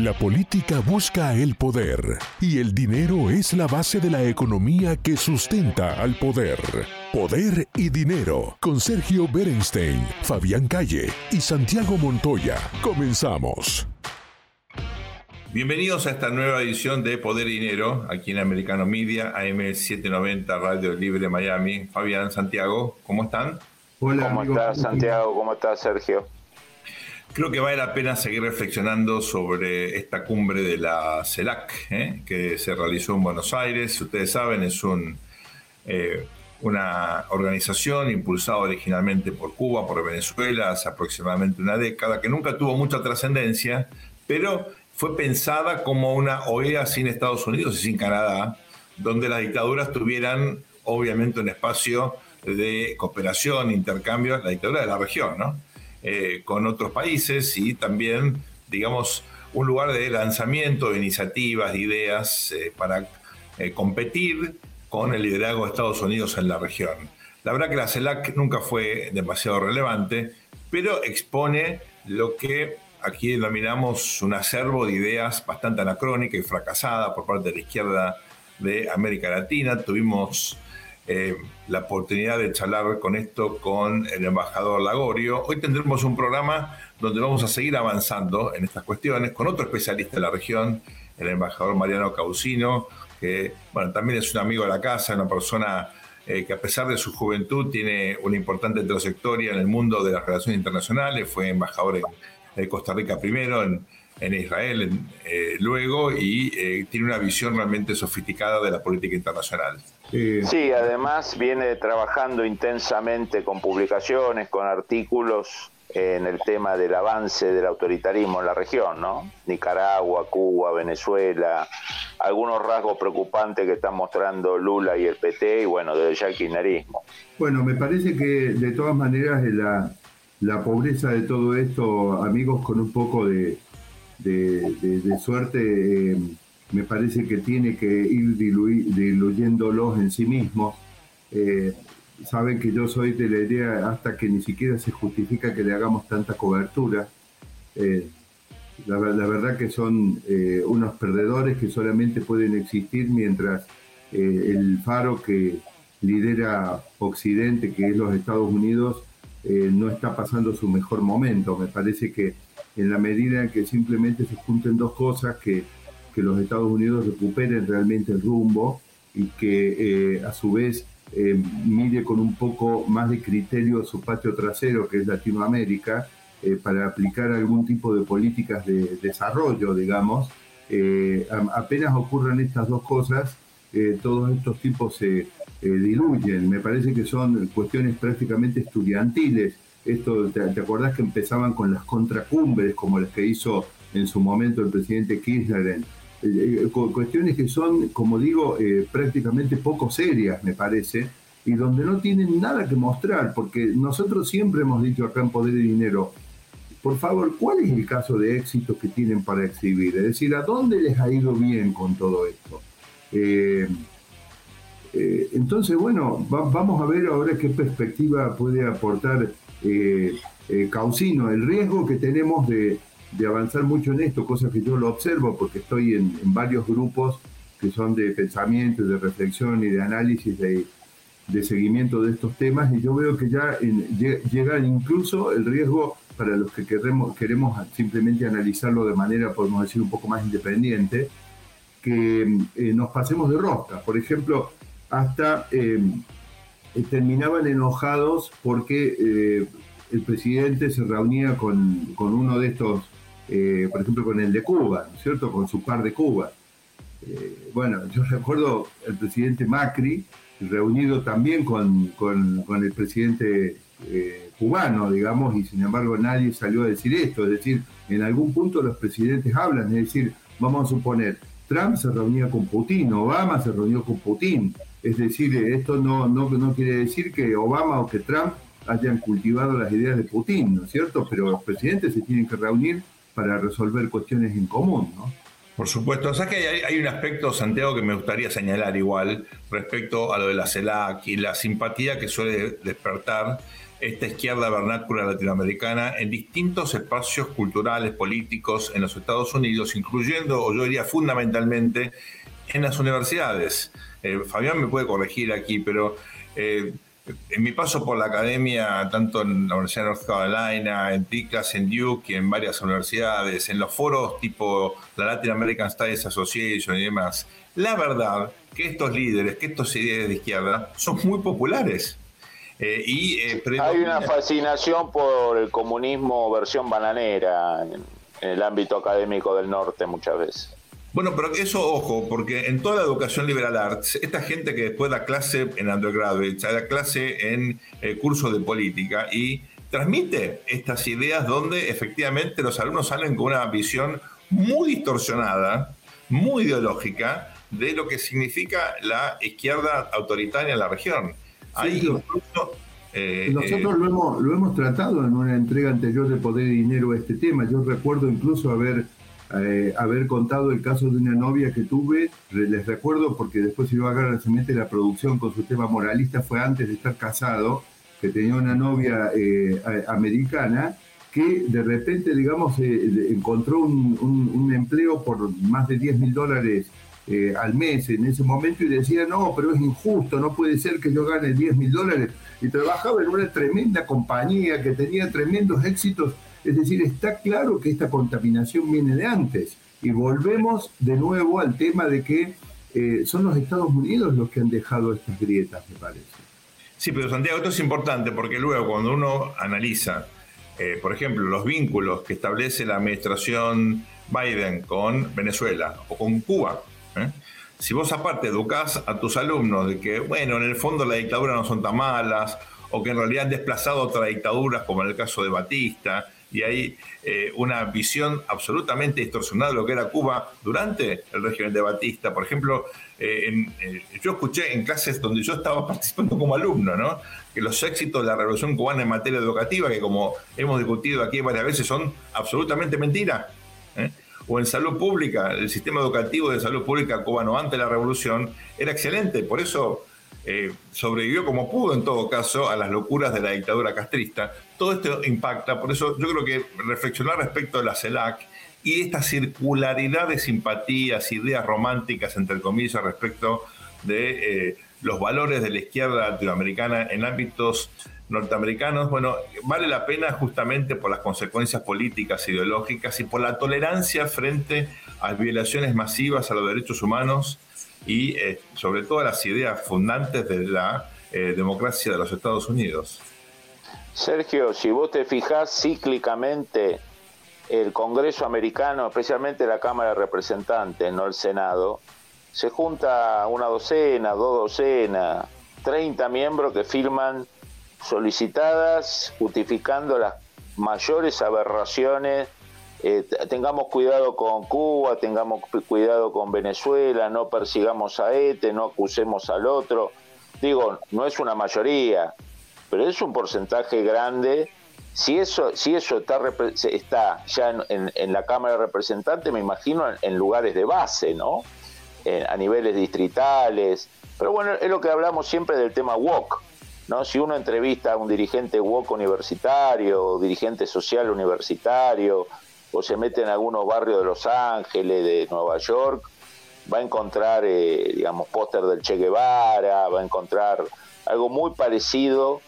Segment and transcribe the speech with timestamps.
[0.00, 2.00] La política busca el poder
[2.40, 6.58] y el dinero es la base de la economía que sustenta al poder.
[7.12, 12.56] Poder y dinero con Sergio Berenstein, Fabián Calle y Santiago Montoya.
[12.80, 13.86] Comenzamos.
[15.52, 20.94] Bienvenidos a esta nueva edición de Poder y Dinero, aquí en Americano Media, AM790 Radio
[20.94, 21.88] Libre Miami.
[21.88, 23.58] Fabián, Santiago, ¿cómo están?
[23.98, 25.34] Hola, ¿cómo estás, Santiago?
[25.34, 26.26] ¿Cómo estás, Sergio?
[27.32, 32.22] Creo que vale la pena seguir reflexionando sobre esta cumbre de la CELAC, ¿eh?
[32.26, 34.00] que se realizó en Buenos Aires.
[34.00, 34.82] Ustedes saben, es
[35.86, 36.26] eh,
[36.60, 42.76] una organización impulsada originalmente por Cuba, por Venezuela, hace aproximadamente una década, que nunca tuvo
[42.76, 43.88] mucha trascendencia,
[44.26, 48.58] pero fue pensada como una OEA sin Estados Unidos y sin Canadá,
[48.96, 55.38] donde las dictaduras tuvieran obviamente un espacio de cooperación, intercambio, la dictadura de la región,
[55.38, 55.69] ¿no?
[56.02, 59.22] Eh, con otros países y también, digamos,
[59.52, 63.06] un lugar de lanzamiento de iniciativas, de ideas eh, para
[63.58, 64.56] eh, competir
[64.88, 66.96] con el liderazgo de Estados Unidos en la región.
[67.44, 70.32] La verdad que la CELAC nunca fue demasiado relevante,
[70.70, 77.26] pero expone lo que aquí denominamos un acervo de ideas bastante anacrónica y fracasada por
[77.26, 78.16] parte de la izquierda
[78.58, 79.82] de América Latina.
[79.82, 80.56] Tuvimos
[81.12, 85.42] eh, la oportunidad de charlar con esto con el embajador Lagorio.
[85.42, 90.18] Hoy tendremos un programa donde vamos a seguir avanzando en estas cuestiones con otro especialista
[90.18, 90.80] de la región,
[91.18, 92.86] el embajador Mariano Causino,
[93.18, 95.88] que bueno, también es un amigo de la casa, una persona
[96.28, 100.12] eh, que a pesar de su juventud tiene una importante trayectoria en el mundo de
[100.12, 102.00] las relaciones internacionales, fue embajador
[102.54, 103.84] en, Costa Rica primero, en,
[104.32, 109.82] Israel eh, luego, y tiene una visión realmente sofisticada de la política internacional.
[110.10, 117.66] Sí, además viene trabajando intensamente con publicaciones, con artículos en el tema del avance del
[117.66, 119.30] autoritarismo en la región, ¿no?
[119.46, 121.66] Nicaragua, Cuba, Venezuela,
[122.20, 126.34] algunos rasgos preocupantes que están mostrando Lula y el PT y bueno, desde ya el
[126.36, 127.02] kirchnerismo.
[127.38, 129.90] Bueno, me parece que de todas maneras la,
[130.40, 133.58] la pobreza de todo esto, amigos, con un poco de,
[134.18, 136.16] de, suerte, eh,
[136.72, 140.76] me parece que tiene que ir diluyéndolos en sí mismos.
[141.32, 141.72] Eh,
[142.24, 145.72] saben que yo soy de la idea hasta que ni siquiera se justifica que le
[145.72, 147.08] hagamos tanta cobertura.
[147.74, 148.06] Eh,
[148.86, 153.66] la, verdad que son eh, unos perdedores que solamente pueden existir mientras
[154.12, 155.58] el faro que
[156.00, 159.04] lidera Occidente, que es los Estados Unidos,
[159.44, 161.56] no está pasando su mejor momento.
[161.56, 162.34] Me parece que
[162.76, 165.62] en la medida en que simplemente se junten dos cosas, que
[166.14, 168.80] que los Estados Unidos recuperen realmente el rumbo
[169.14, 174.00] y que eh, a su vez eh, mire con un poco más de criterio su
[174.00, 176.08] patio trasero, que es Latinoamérica,
[176.42, 180.28] eh, para aplicar algún tipo de políticas de desarrollo, digamos.
[181.52, 183.36] apenas ocurran estas dos cosas,
[184.02, 185.26] todos estos tipos se
[185.60, 186.48] diluyen.
[186.48, 189.54] Me parece que son cuestiones prácticamente estudiantiles.
[189.84, 194.20] Esto, ¿te, ¿te acordás que empezaban con las contracumbres, como las que hizo en su
[194.20, 195.82] momento el presidente Kirchner
[196.22, 201.08] eh, cuestiones que son, como digo, eh, prácticamente poco serias, me parece,
[201.46, 205.54] y donde no tienen nada que mostrar, porque nosotros siempre hemos dicho acá en Poder
[205.54, 206.12] y Dinero,
[206.82, 209.96] por favor, ¿cuál es el caso de éxito que tienen para exhibir?
[209.96, 212.60] Es decir, ¿a dónde les ha ido bien con todo esto?
[213.12, 213.68] Eh,
[215.32, 219.32] entonces, bueno, vamos a ver ahora qué perspectiva puede aportar
[220.70, 222.80] Causino, el riesgo que tenemos de,
[223.12, 227.18] de avanzar mucho en esto, cosa que yo lo observo porque estoy en, varios grupos
[227.60, 230.66] que son de pensamiento, de reflexión y de análisis de,
[231.42, 236.52] seguimiento de estos temas y yo veo que ya llega incluso el riesgo para los
[236.52, 241.08] que queremos, queremos simplemente analizarlo de manera, podemos decir, un poco más independiente,
[241.80, 243.80] que eh, nos pasemos de rosca.
[243.80, 244.50] Por ejemplo,
[244.90, 245.80] hasta eh,
[246.90, 249.46] terminaban enojados porque eh,
[249.92, 252.82] el presidente se reunía con, con uno de estos
[253.32, 255.30] eh, por ejemplo, con el de Cuba, ¿no es cierto?
[255.30, 256.32] Con su par de Cuba.
[257.06, 260.04] Eh, bueno, yo recuerdo el presidente Macri
[260.40, 263.56] reunido también con, con, el presidente
[263.86, 267.24] eh, cubano, digamos, y sin embargo nadie salió a decir esto.
[267.24, 271.90] Es decir, en algún punto los presidentes hablan, es decir, vamos a suponer, Trump se
[271.90, 274.54] reunía con Putin, Obama se reunió con Putin.
[274.82, 278.32] Es decir, esto no, no, no quiere decir que Obama o que Trump
[278.66, 281.06] hayan cultivado las ideas de Putin, ¿no es cierto?
[281.08, 282.82] Pero los presidentes se tienen que reunir
[283.14, 285.12] para resolver cuestiones en común, ¿no?
[285.56, 290.14] Por supuesto, o sea que hay, un aspecto, Santiago, que me gustaría señalar igual respecto
[290.14, 293.40] a lo de la CELAC y la simpatía que suele despertar
[293.78, 300.54] esta izquierda vernácula latinoamericana en distintos espacios culturales, políticos en los Estados Unidos, incluyendo, o
[300.54, 301.92] yo diría fundamentalmente,
[302.48, 303.70] en las universidades.
[304.02, 305.96] Eh, Fabián me puede corregir aquí, pero
[306.36, 306.72] eh,
[307.30, 311.54] en mi paso por la academia, tanto en la Universidad de North Carolina, en TICAS,
[311.54, 316.84] en Duke en varias universidades, en los foros tipo la Latin American Studies Association y
[316.84, 317.26] demás,
[317.56, 321.98] la verdad que estos líderes, que estos ideas de izquierda son muy populares.
[322.58, 327.82] Eh, y, eh, Hay una fascinación por el comunismo versión bananera en
[328.20, 330.59] el ámbito académico del norte muchas veces.
[330.92, 334.90] Bueno, pero eso, ojo, porque en toda la educación liberal arts, esta gente que después
[334.90, 341.26] da clase en undergraduate, da clase en eh, cursos de política y transmite estas ideas
[341.26, 344.00] donde efectivamente los alumnos salen con una visión
[344.30, 345.76] muy distorsionada,
[346.08, 351.14] muy ideológica, de lo que significa la izquierda autoritaria en la región.
[352.92, 356.90] Eh, nosotros lo, hemos, lo hemos tratado en una entrega anterior de Poder y Dinero
[356.90, 357.48] a este tema.
[357.48, 358.86] Yo recuerdo incluso haber
[359.32, 363.88] eh, haber contado el caso de una novia que tuve, les recuerdo porque después iba
[363.88, 367.62] a agarrar de la producción con su tema moralista, fue antes de estar casado,
[368.00, 370.76] que tenía una novia eh, americana
[371.12, 376.66] que de repente, digamos, eh, encontró un, empleo por más de 10 mil dólares
[377.40, 380.92] al mes en ese momento y decía, no, pero es injusto, no puede ser que
[380.92, 382.10] yo gane 10 mil dólares.
[382.40, 386.14] Y trabajaba en una tremenda compañía que tenía tremendos éxitos
[386.44, 389.56] es decir, está claro que esta contaminación viene de antes.
[389.82, 392.34] Y volvemos de nuevo al tema de que
[392.74, 396.04] eh, son los Estados Unidos los que han dejado estas grietas, me parece.
[396.76, 400.06] Sí, pero Santiago, esto es importante porque luego cuando uno analiza,
[400.58, 406.62] eh, por ejemplo, los vínculos que establece la administración Biden con Venezuela o con Cuba,
[406.96, 407.10] ¿eh?
[407.58, 411.34] si vos aparte educás a tus alumnos de que, bueno, en el fondo la dictadura
[411.34, 412.38] no son tan malas,
[412.70, 416.42] o que en realidad han desplazado otras dictaduras, como en el caso de Batista, y
[416.42, 421.60] hay eh, una visión absolutamente distorsionada de lo que era Cuba durante el régimen de
[421.60, 422.14] Batista.
[422.14, 422.66] Por ejemplo,
[422.98, 427.00] eh, eh, yo escuché en clases donde yo estaba participando como alumno, ¿no?
[427.34, 431.20] que los éxitos de la revolución cubana en materia educativa, que como hemos discutido aquí
[431.20, 433.26] varias veces, son absolutamente mentiras.
[434.26, 438.30] O en salud pública, el sistema educativo de salud pública cubano antes de la revolución
[438.58, 439.24] era excelente.
[439.24, 439.86] Por eso
[440.32, 444.32] eh, sobrevivió como pudo en todo caso a las locuras de la dictadura castrista.
[444.56, 448.28] Todo esto impacta, por eso yo creo que reflexionar respecto de la CELAC
[448.62, 453.44] y esta circularidad de simpatías, ideas románticas, entre comillas, respecto
[453.82, 457.68] de eh, los valores de la izquierda latinoamericana en ámbitos
[458.08, 464.06] norteamericanos, bueno, vale la pena justamente por las consecuencias políticas, ideológicas y por la tolerancia
[464.06, 464.68] frente
[465.00, 467.40] a violaciones masivas a los derechos humanos
[467.86, 473.00] y eh, sobre todo las ideas fundantes de la eh, democracia de los Estados Unidos.
[473.94, 476.80] Sergio, si vos te fijás cíclicamente,
[477.48, 481.80] el Congreso americano, especialmente la Cámara de Representantes, no el Senado,
[482.32, 485.26] se junta una docena, dos docenas,
[485.64, 487.26] 30 miembros que firman
[487.84, 490.14] solicitadas justificando las
[490.56, 492.28] mayores aberraciones
[492.82, 499.28] eh, tengamos cuidado con Cuba, tengamos cuidado con Venezuela, no persigamos a este, no acusemos
[499.28, 499.92] al otro.
[500.40, 502.14] Digo, no es una mayoría,
[502.70, 504.50] pero es un porcentaje grande.
[504.94, 506.20] Si eso, si eso está,
[506.68, 511.42] está ya en, la Cámara de Representantes, me imagino en, lugares de base, ¿no?
[512.28, 513.88] a niveles distritales.
[514.18, 516.42] Pero bueno, es lo que hablamos siempre del tema WOC.
[516.88, 517.04] ¿no?
[517.04, 522.26] Si uno entrevista a un dirigente WOC universitario, dirigente social universitario,
[522.72, 526.08] o se mete en algunos barrios de Los Ángeles, de Nueva York,
[526.72, 530.64] va a encontrar, eh, digamos, póster del Che Guevara, va a encontrar
[531.06, 532.40] algo muy parecido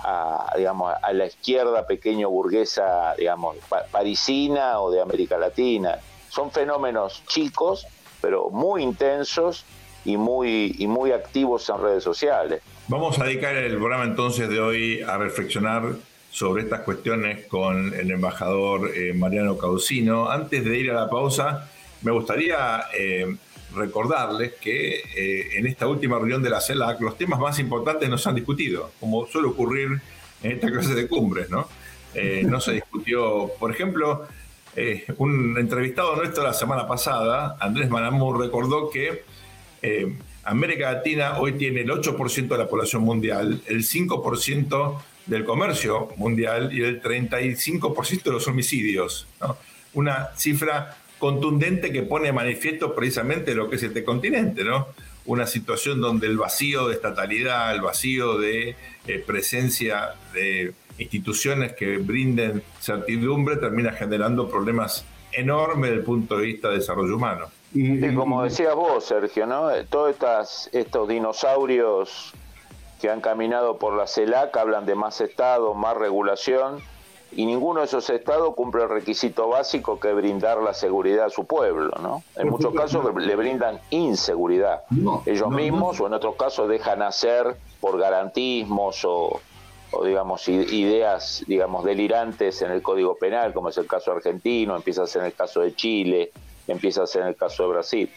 [0.00, 3.56] a, digamos, a la izquierda pequeño burguesa, digamos,
[3.90, 5.98] parisina o de América Latina.
[6.28, 7.86] Son fenómenos chicos,
[8.20, 9.64] pero muy intensos
[10.04, 12.62] y muy, y muy activos en redes sociales.
[12.88, 15.94] Vamos a dedicar el programa entonces de hoy a reflexionar
[16.34, 20.28] sobre estas cuestiones con el embajador eh, Mariano Causino.
[20.28, 21.70] Antes de ir a la pausa,
[22.02, 23.36] me gustaría eh,
[23.72, 28.18] recordarles que eh, en esta última reunión de la CELAC los temas más importantes no
[28.18, 30.00] se han discutido, como suele ocurrir
[30.42, 31.68] en esta clase de cumbres, ¿no?
[32.44, 34.26] no se discutió, por ejemplo,
[35.18, 39.24] un entrevistado nuestro la semana pasada, Andrés Manamur, recordó que
[40.44, 46.72] América Latina hoy tiene el 8% de la población mundial, el 5% del comercio mundial
[46.72, 49.26] y el 35% de los homicidios.
[49.94, 54.88] Una cifra contundente que pone manifiesto precisamente lo que es este continente, ¿no?
[55.26, 58.76] Una situación donde el vacío de estatalidad, el vacío de
[59.06, 66.46] eh, presencia de instituciones que brinden certidumbre termina generando problemas enormes desde el punto de
[66.46, 67.46] vista de desarrollo humano.
[67.72, 69.68] Y, como decías vos, Sergio, ¿no?
[69.90, 72.32] Todos estos dinosaurios
[73.00, 76.82] que han caminado por la CELAC hablan de más Estado, más regulación,
[77.36, 81.30] y ninguno de esos estados cumple el requisito básico que es brindar la seguridad a
[81.30, 82.22] su pueblo, ¿no?
[82.36, 84.82] En muchos casos le brindan inseguridad.
[85.26, 89.40] Ellos mismos, o en otros casos dejan hacer por garantismos o,
[89.90, 95.02] o digamos ideas digamos delirantes en el Código Penal, como es el caso argentino, empieza
[95.02, 96.30] a ser en el caso de Chile,
[96.68, 98.10] empieza a ser en el caso de Brasil.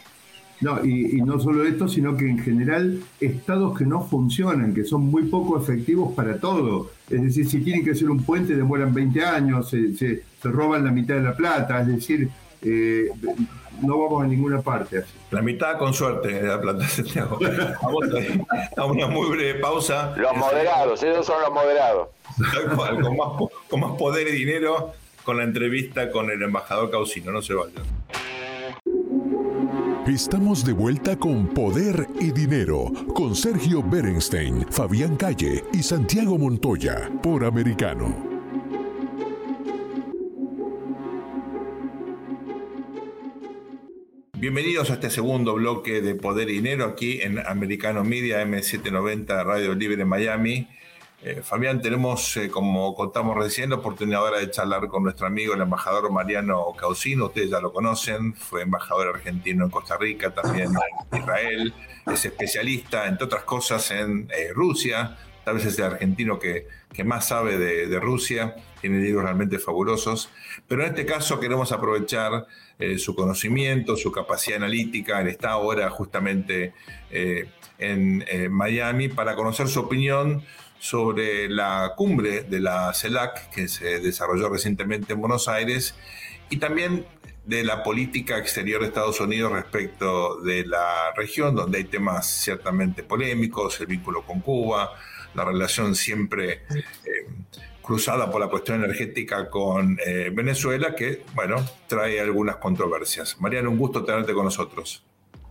[0.60, 5.02] No, y, no solo esto, sino que en general estados que no funcionan, que son
[5.02, 6.90] muy poco efectivos para todo.
[7.08, 10.90] Es decir, si tienen que hacer un puente demoran 20 años, se, se, roban la
[10.90, 12.28] mitad de la plata, es decir,
[12.62, 13.08] eh,
[13.82, 15.12] no vamos a ninguna parte así.
[15.30, 17.38] La mitad con suerte de la plata, Santiago.
[17.82, 18.04] Vamos
[18.76, 20.14] a una muy breve pausa.
[20.16, 22.08] Los moderados, esos son los moderados.
[23.02, 24.92] con más, con más poder y dinero,
[25.24, 27.97] con la entrevista con el embajador Causino, no se vayan.
[30.08, 37.10] Estamos de vuelta con Poder y Dinero, con Sergio Berenstein, Fabián Calle y Santiago Montoya,
[37.22, 38.16] por Americano.
[44.32, 49.74] Bienvenidos a este segundo bloque de Poder y Dinero aquí en Americano Media M790 Radio
[49.74, 50.68] Libre Miami.
[51.20, 55.52] Eh, Fabián, tenemos, eh, como contamos recién, la oportunidad ahora de charlar con nuestro amigo,
[55.52, 57.26] el embajador Mariano Causino.
[57.26, 60.70] Ustedes ya lo conocen, fue embajador argentino en Costa Rica, también
[61.10, 61.74] en Israel.
[62.06, 65.18] Es especialista, entre otras cosas, en eh, Rusia.
[65.44, 68.54] Tal vez es el argentino que, que más sabe de, de, Rusia.
[68.80, 70.30] Tiene libros realmente fabulosos.
[70.68, 72.46] Pero en este caso queremos aprovechar
[72.96, 75.20] su conocimiento, su capacidad analítica.
[75.20, 76.74] Él está ahora justamente
[77.10, 80.44] en Miami para conocer su opinión
[80.78, 85.94] sobre la cumbre de la CELAC que se desarrolló recientemente en Buenos Aires
[86.50, 87.06] y también
[87.44, 93.02] de la política exterior de Estados Unidos respecto de la región, donde hay temas ciertamente
[93.02, 94.92] polémicos, el vínculo con Cuba,
[95.34, 97.26] la relación siempre eh,
[97.80, 101.56] cruzada por la cuestión energética con eh, Venezuela, que, bueno,
[101.86, 103.40] trae algunas controversias.
[103.40, 105.02] Mariano, un gusto tenerte con nosotros.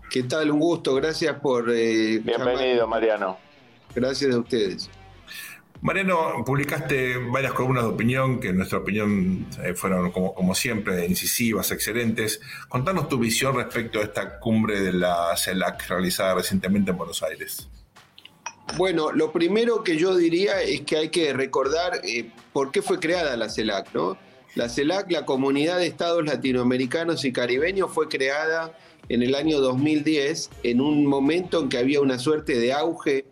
[0.08, 0.52] ¿Qué tal?
[0.52, 1.72] Un gusto, gracias por...
[1.72, 3.40] Eh, Bienvenido, Mariano.
[3.96, 4.88] Gracias a ustedes.
[5.82, 11.72] Mariano, publicaste varias columnas de opinión que en nuestra opinión eh, fueron, como, siempre, incisivas,
[11.72, 12.42] excelentes.
[12.68, 17.70] Contanos tu visión respecto a esta cumbre de la CELAC realizada recientemente en Buenos Aires.
[18.76, 23.00] Bueno, lo primero que yo diría es que hay que recordar eh, por qué fue
[23.00, 24.18] creada la CELAC, ¿no?
[24.56, 28.76] La CELAC, la Comunidad de Estados Latinoamericanos y Caribeños, fue creada
[29.10, 33.26] en el año 2010, en un momento en que había una suerte de auge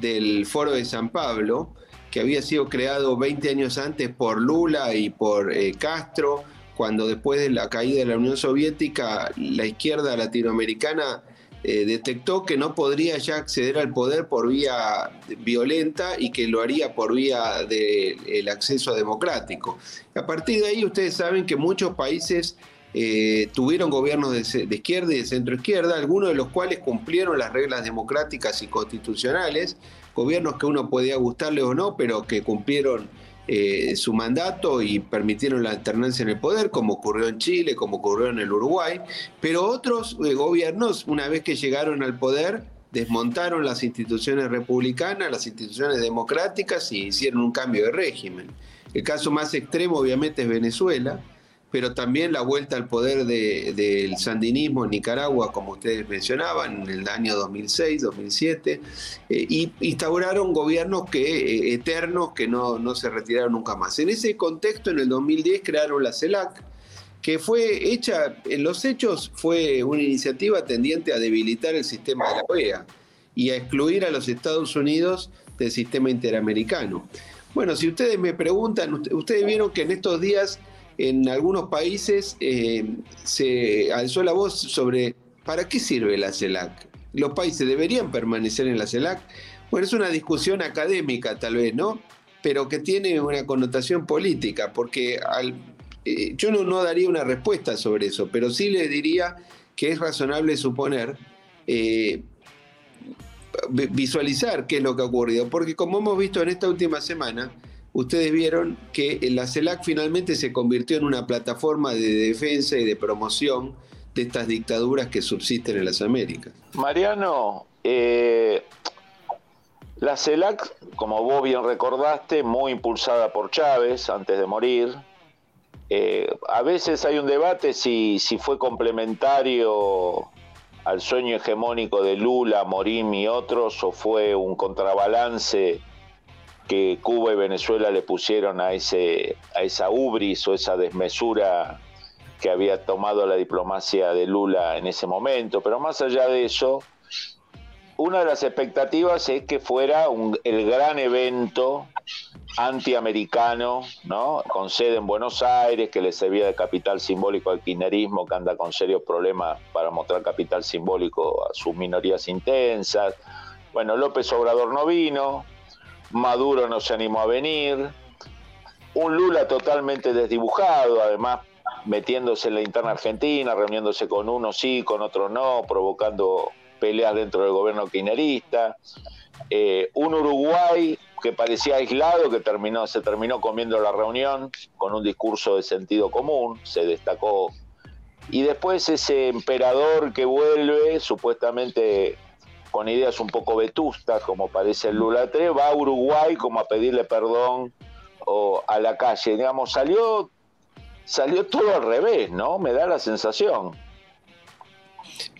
[0.00, 1.74] del Foro de San Pablo,
[2.10, 6.44] que había sido creado 20 años antes por Lula y por eh, Castro,
[6.76, 11.22] cuando después de la caída de la Unión Soviética la izquierda latinoamericana
[11.62, 16.62] eh, detectó que no podría ya acceder al poder por vía violenta y que lo
[16.62, 19.78] haría por vía del acceso democrático.
[20.14, 22.56] A partir de ahí ustedes saben que muchos países
[22.94, 27.38] eh, tuvieron gobiernos de, de, izquierda y de centro izquierda, algunos de los cuales cumplieron
[27.38, 29.76] las reglas democráticas y constitucionales
[30.14, 33.08] gobiernos que uno podía gustarle o no, pero que cumplieron
[33.48, 37.96] eh, su mandato y permitieron la alternancia en el poder, como ocurrió en Chile, como
[37.96, 39.00] ocurrió en el Uruguay,
[39.40, 45.46] pero otros eh, gobiernos, una vez que llegaron al poder, desmontaron las instituciones republicanas, las
[45.46, 48.48] instituciones democráticas y hicieron un cambio de régimen.
[48.94, 51.20] El caso más extremo obviamente es Venezuela,
[51.70, 57.08] pero también la vuelta al poder del sandinismo en Nicaragua, como ustedes mencionaban, en el
[57.08, 58.80] año 2006, 2007,
[59.28, 63.98] eh, y instauraron gobiernos que, eh, eternos que no, no se retiraron nunca más.
[64.00, 66.62] En ese contexto, en el 2010 crearon la CELAC,
[67.22, 72.34] que fue hecha, en los hechos, fue una iniciativa tendiente a debilitar el sistema de
[72.36, 72.86] la OEA
[73.34, 77.06] y a excluir a los Estados Unidos del sistema interamericano.
[77.54, 80.58] Bueno, si ustedes me preguntan, ustedes vieron que en estos días
[81.00, 82.84] en algunos países eh,
[83.24, 85.14] se alzó la voz sobre
[85.46, 86.88] ¿para qué sirve la CELAC?
[87.14, 89.18] ¿Los países deberían permanecer en la CELAC?
[89.70, 92.02] Bueno, es una discusión académica tal vez, ¿no?
[92.42, 95.18] Pero que tiene una connotación política, porque
[96.04, 99.36] eh, yo no, daría una respuesta sobre eso, pero sí le diría
[99.76, 101.16] que es razonable suponer,
[101.66, 102.22] eh,
[103.70, 107.50] visualizar qué es lo que ha ocurrido, porque como hemos visto en esta última semana,
[107.92, 112.96] ustedes vieron que la CELAC finalmente se convirtió en una plataforma de defensa y de
[112.96, 113.74] promoción
[114.14, 116.52] de estas dictaduras que subsisten en las Américas.
[116.74, 118.64] Mariano, eh,
[119.96, 124.94] la CELAC, como vos bien recordaste, muy impulsada por Chávez antes de morir.
[125.88, 130.28] Eh, a veces hay un debate si, si fue complementario
[130.84, 135.80] al sueño hegemónico de Lula, Morim y otros, o fue un contrabalance
[136.70, 141.80] que Cuba y Venezuela le pusieron a, ese, a esa ubris o esa desmesura
[142.40, 145.62] que había tomado la diplomacia de Lula en ese momento.
[145.62, 146.84] Pero más allá de eso,
[147.96, 150.04] una de las expectativas es que fuera
[150.44, 151.88] el gran evento
[152.56, 154.44] antiamericano, ¿no?
[154.46, 158.56] con sede en Buenos Aires, que le servía de capital simbólico al kirchnerismo, que anda
[158.56, 163.16] con serios problemas para mostrar capital simbólico a sus minorías intensas.
[163.72, 165.44] Bueno, López Obrador no vino,
[166.10, 167.90] Maduro no se animó a venir,
[168.94, 171.40] un Lula totalmente desdibujado, además
[171.84, 177.42] metiéndose en la interna argentina, reuniéndose con unos sí, con otros no, provocando peleas dentro
[177.42, 178.76] del gobierno kirchnerista,
[179.48, 185.04] eh, un Uruguay que parecía aislado, que terminó, se terminó comiendo la reunión con un
[185.04, 187.52] discurso de sentido común, se destacó.
[188.30, 192.16] Y después ese emperador que vuelve, supuestamente
[192.70, 196.68] con ideas un poco vetustas, como parece el Lula 3, va a Uruguay como a
[196.68, 197.72] pedirle perdón
[198.26, 199.32] o a la calle.
[199.32, 200.30] Digamos, salió,
[201.04, 202.58] salió todo al revés, ¿no?
[202.58, 203.72] Me da la sensación.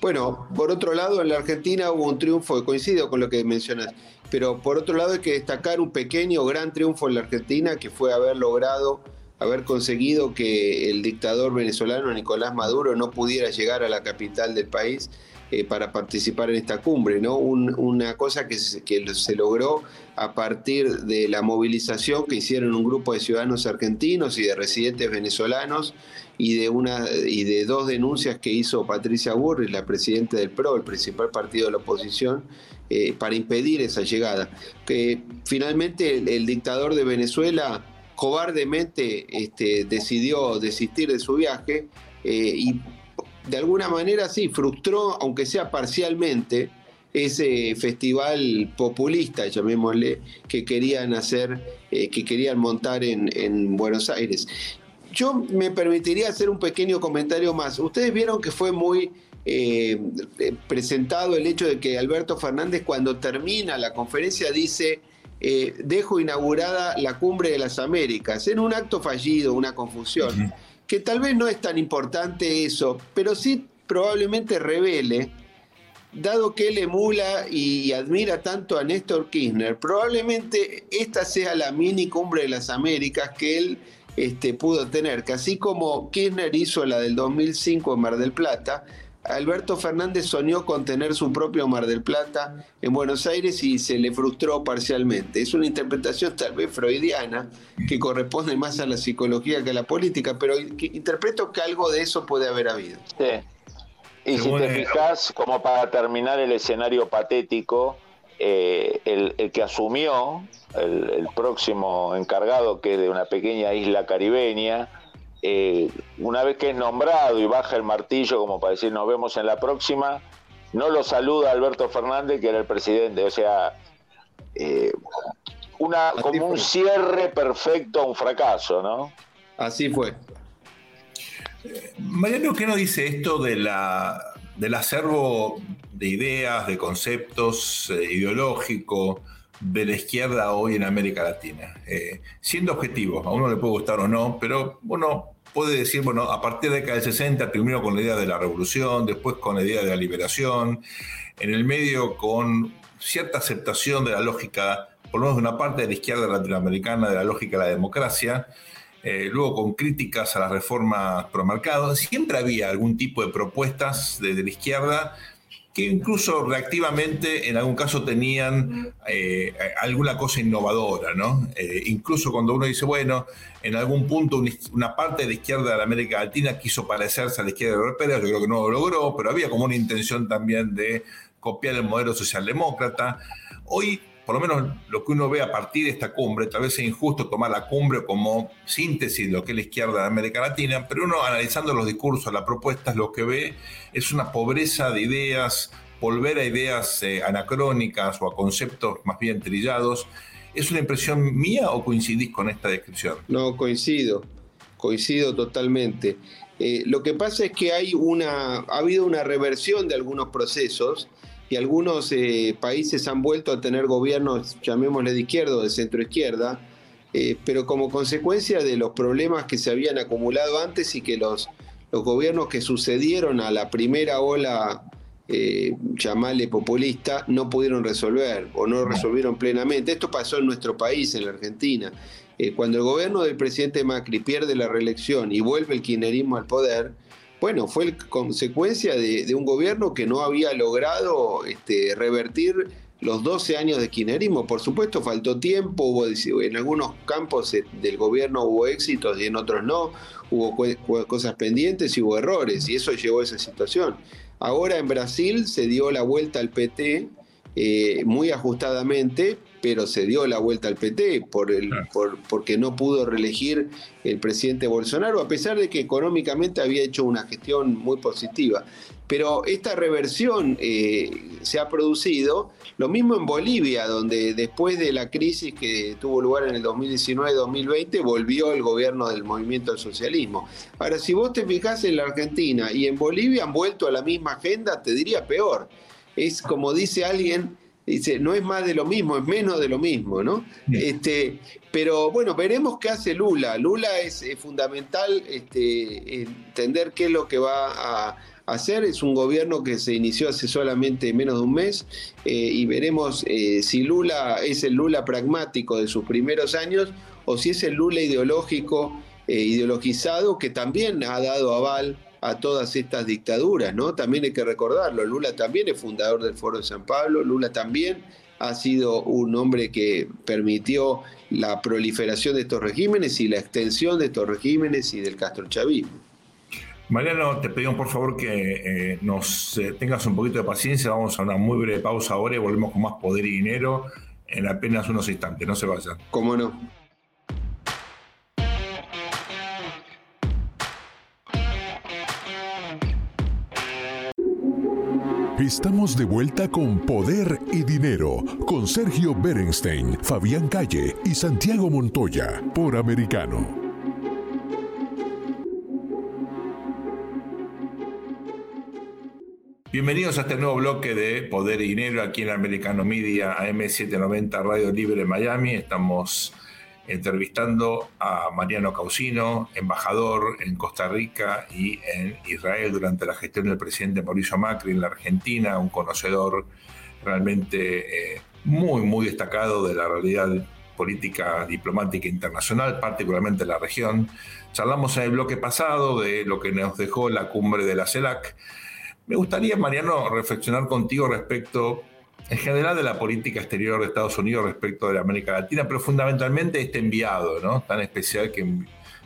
[0.01, 3.89] Bueno, por otro lado, en la Argentina hubo un triunfo, coincido con lo que mencionas,
[4.31, 7.91] pero por otro lado hay que destacar un pequeño, gran triunfo en la Argentina, que
[7.91, 9.01] fue haber logrado,
[9.39, 14.69] haber conseguido que el dictador venezolano Nicolás Maduro no pudiera llegar a la capital del
[14.69, 15.11] país
[15.51, 17.37] eh, para participar en esta cumbre, ¿no?
[17.37, 19.83] una cosa que que se logró
[20.17, 25.11] a partir de la movilización que hicieron un grupo de ciudadanos argentinos y de residentes
[25.11, 25.95] venezolanos
[26.37, 30.77] y de, una, y de dos denuncias que hizo Patricia Burri, la presidenta del PRO,
[30.77, 32.45] el principal partido de la oposición,
[32.89, 34.51] eh, para impedir esa llegada.
[34.87, 41.89] Que finalmente el, dictador de Venezuela cobardemente este, decidió desistir de su viaje
[42.25, 42.81] eh, y
[43.51, 46.71] de alguna manera sí, frustró, aunque sea parcialmente,
[47.13, 54.47] ese festival populista, llamémosle, que querían hacer, eh, que querían montar en, en, Buenos Aires.
[55.13, 57.79] Yo me permitiría hacer un pequeño comentario más.
[57.81, 59.11] Ustedes vieron que fue muy
[59.45, 60.01] eh,
[60.39, 65.01] eh, presentado el hecho de que Alberto Fernández cuando termina la conferencia dice,
[65.41, 70.53] dejo inaugurada la cumbre de las Américas, en un acto fallido, una confusión,
[70.91, 75.31] que tal vez no es tan importante eso, pero sí probablemente revele,
[76.13, 82.09] dado que él emula y admira tanto a Néstor Kirchner, probablemente esta sea la mini
[82.09, 83.79] cumbre de las Américas que él
[84.17, 88.85] este, pudo tener, que así como Kirchner hizo la del 2005 en Mar del Plata,
[89.33, 93.99] Alberto Fernández soñó con tener su propio Mar del Plata en Buenos Aires y se
[93.99, 95.41] le frustró parcialmente.
[95.43, 97.49] Es una interpretación tal vez freudiana
[97.89, 102.03] que corresponde más a la psicología que a la política, pero interpreto que algo de
[102.03, 102.99] eso puede haber habido.
[103.19, 103.41] Sí.
[104.25, 107.97] Y si te fijas, como para terminar el escenario patético,
[108.39, 110.43] eh, el, que asumió,
[110.75, 114.89] el, próximo encargado, que es de una pequeña isla caribeña,
[115.43, 119.37] eh, una vez que es nombrado y baja el martillo como para decir nos vemos
[119.37, 120.21] en la próxima,
[120.73, 123.25] no lo saluda Alberto Fernández, que era el presidente.
[123.25, 123.77] O sea,
[124.55, 124.93] eh,
[125.79, 129.13] una, como un cierre perfecto a un fracaso, ¿no?
[129.57, 130.15] Así fue.
[131.99, 135.61] Mariano, ¿qué nos dice esto de la, del acervo
[135.93, 139.21] de ideas, de conceptos eh, ideológicos
[139.61, 141.75] de la izquierda hoy en América Latina.
[141.87, 146.23] Eh, siendo objetivo, a uno le puede gustar o no, pero uno puede decir, bueno,
[146.25, 149.37] a partir de la década del 60, primero con la idea de la revolución, después
[149.37, 150.83] con la idea de la liberación,
[151.39, 155.83] en el medio con cierta aceptación de la lógica, por lo menos de una parte
[155.83, 158.47] de la izquierda latinoamericana, de la lógica de la democracia,
[159.03, 164.43] eh, luego con críticas a las reformas promarcadas, siempre había algún tipo de propuestas desde
[164.43, 165.17] la izquierda
[165.73, 171.49] que incluso reactivamente en algún caso tenían eh, alguna cosa innovadora, ¿no?
[171.55, 173.27] Eh, incluso cuando uno dice, bueno,
[173.63, 177.45] en algún punto una parte de la izquierda de la América Latina quiso parecerse a
[177.45, 180.75] la izquierda europea, yo creo que no lo logró, pero había como una intención también
[180.75, 181.05] de
[181.39, 183.21] copiar el modelo socialdemócrata.
[183.67, 184.01] Hoy
[184.31, 186.85] por lo menos lo que uno ve a partir de esta cumbre, tal vez es
[186.85, 190.87] injusto tomar la cumbre como síntesis de lo que es la izquierda de América Latina,
[190.87, 193.55] pero uno analizando los discursos, las propuestas, lo que ve
[193.93, 199.41] es una pobreza de ideas, volver a ideas eh, anacrónicas o a conceptos más bien
[199.41, 200.07] trillados,
[200.55, 203.17] ¿Es una impresión mía o coincidís con esta descripción?
[203.27, 204.23] No, coincido,
[204.77, 206.19] coincido totalmente.
[206.61, 211.09] Eh, lo que pasa es que hay una, ha habido una reversión de algunos procesos
[211.51, 216.01] y algunos eh, países han vuelto a tener gobiernos, llamémosle de izquierda o de centro
[216.01, 216.61] izquierda,
[217.13, 221.49] eh, pero como consecuencia de los problemas que se habían acumulado antes y que los,
[221.91, 224.85] los gobiernos que sucedieron a la primera ola,
[225.27, 225.77] eh,
[226.51, 229.93] populista, no pudieron resolver o no resolvieron plenamente.
[229.93, 231.93] Esto pasó en nuestro país, en la Argentina.
[232.39, 236.47] Eh, cuando el gobierno del presidente Macri pierde la reelección y vuelve el kirchnerismo al
[236.47, 236.93] poder,
[237.41, 242.69] bueno, fue consecuencia de, un gobierno que no había logrado este, revertir
[243.01, 244.47] los 12 años de kirchnerismo.
[244.47, 246.07] Por supuesto, faltó tiempo, hubo,
[246.43, 249.93] en algunos campos del gobierno hubo éxitos y en otros no,
[250.31, 250.55] hubo
[251.07, 253.97] cosas pendientes y hubo errores, y eso llevó a esa situación.
[254.39, 257.09] Ahora en Brasil se dio la vuelta al PT
[257.57, 262.77] eh, muy ajustadamente, pero se dio la vuelta al PT por el, por, porque no
[262.77, 263.71] pudo reelegir
[264.05, 268.65] el presidente Bolsonaro, a pesar de que económicamente había hecho una gestión muy positiva.
[269.11, 271.11] Pero esta reversión eh,
[271.43, 276.47] se ha producido, lo mismo en Bolivia, donde después de la crisis que tuvo lugar
[276.47, 280.49] en el 2019-2020, volvió el gobierno del movimiento del socialismo.
[280.79, 284.03] Ahora, si vos te fijás en la Argentina y en Bolivia han vuelto a la
[284.03, 285.69] misma agenda, te diría peor.
[286.15, 289.79] Es como dice alguien, dice, no es más de lo mismo, es menos de lo
[289.79, 290.45] mismo, ¿no?
[290.71, 291.41] Este,
[291.71, 293.59] pero bueno, veremos qué hace Lula.
[293.59, 298.17] Lula es, fundamental este, entender qué es lo que va a
[298.47, 298.85] hacer.
[298.85, 301.87] Es un gobierno que se inició hace solamente menos de un mes
[302.25, 306.93] eh, y veremos eh, si Lula es el Lula pragmático de sus primeros años
[307.25, 312.77] o si es el Lula ideológico, eh, ideologizado, que también ha dado aval a todas
[312.77, 313.95] estas dictaduras, ¿no?
[313.95, 318.05] También hay que recordarlo, Lula también es fundador del Foro de San Pablo, Lula también
[318.39, 324.07] ha sido un hombre que permitió la proliferación de estos regímenes y la extensión de
[324.07, 325.93] estos regímenes y del castrochavismo.
[326.89, 331.19] Mariano, te pedimos por favor que eh, nos eh, tengas un poquito de paciencia, vamos
[331.19, 333.85] a una muy breve pausa ahora y volvemos con más poder y dinero
[334.27, 335.99] en apenas unos instantes, no se vayan.
[336.11, 336.80] ¿Cómo no?
[345.51, 352.41] Estamos de vuelta con Poder y Dinero, con Sergio Berenstein, Fabián Calle y Santiago Montoya,
[352.55, 353.49] por Americano.
[359.73, 364.71] Bienvenidos a este nuevo bloque de Poder y Dinero aquí en Americano Media AM790 Radio
[364.71, 365.57] Libre Miami.
[365.57, 366.33] Estamos
[366.91, 373.57] entrevistando a Mariano Causino, embajador en Costa Rica y en Israel durante la gestión del
[373.57, 376.47] presidente Mauricio Macri en la Argentina, un conocedor
[377.05, 380.29] realmente eh, muy, muy destacado de la realidad
[380.77, 384.09] política diplomática internacional, particularmente en la región.
[384.53, 388.35] Charlamos en el bloque pasado de lo que nos dejó la cumbre de la CELAC.
[389.07, 391.83] Me gustaría, Mariano, reflexionar contigo respecto
[392.29, 395.81] en general de la política exterior de Estados Unidos respecto de la América Latina, pero
[395.81, 397.63] fundamentalmente este enviado, ¿no?
[397.63, 398.43] Tan especial que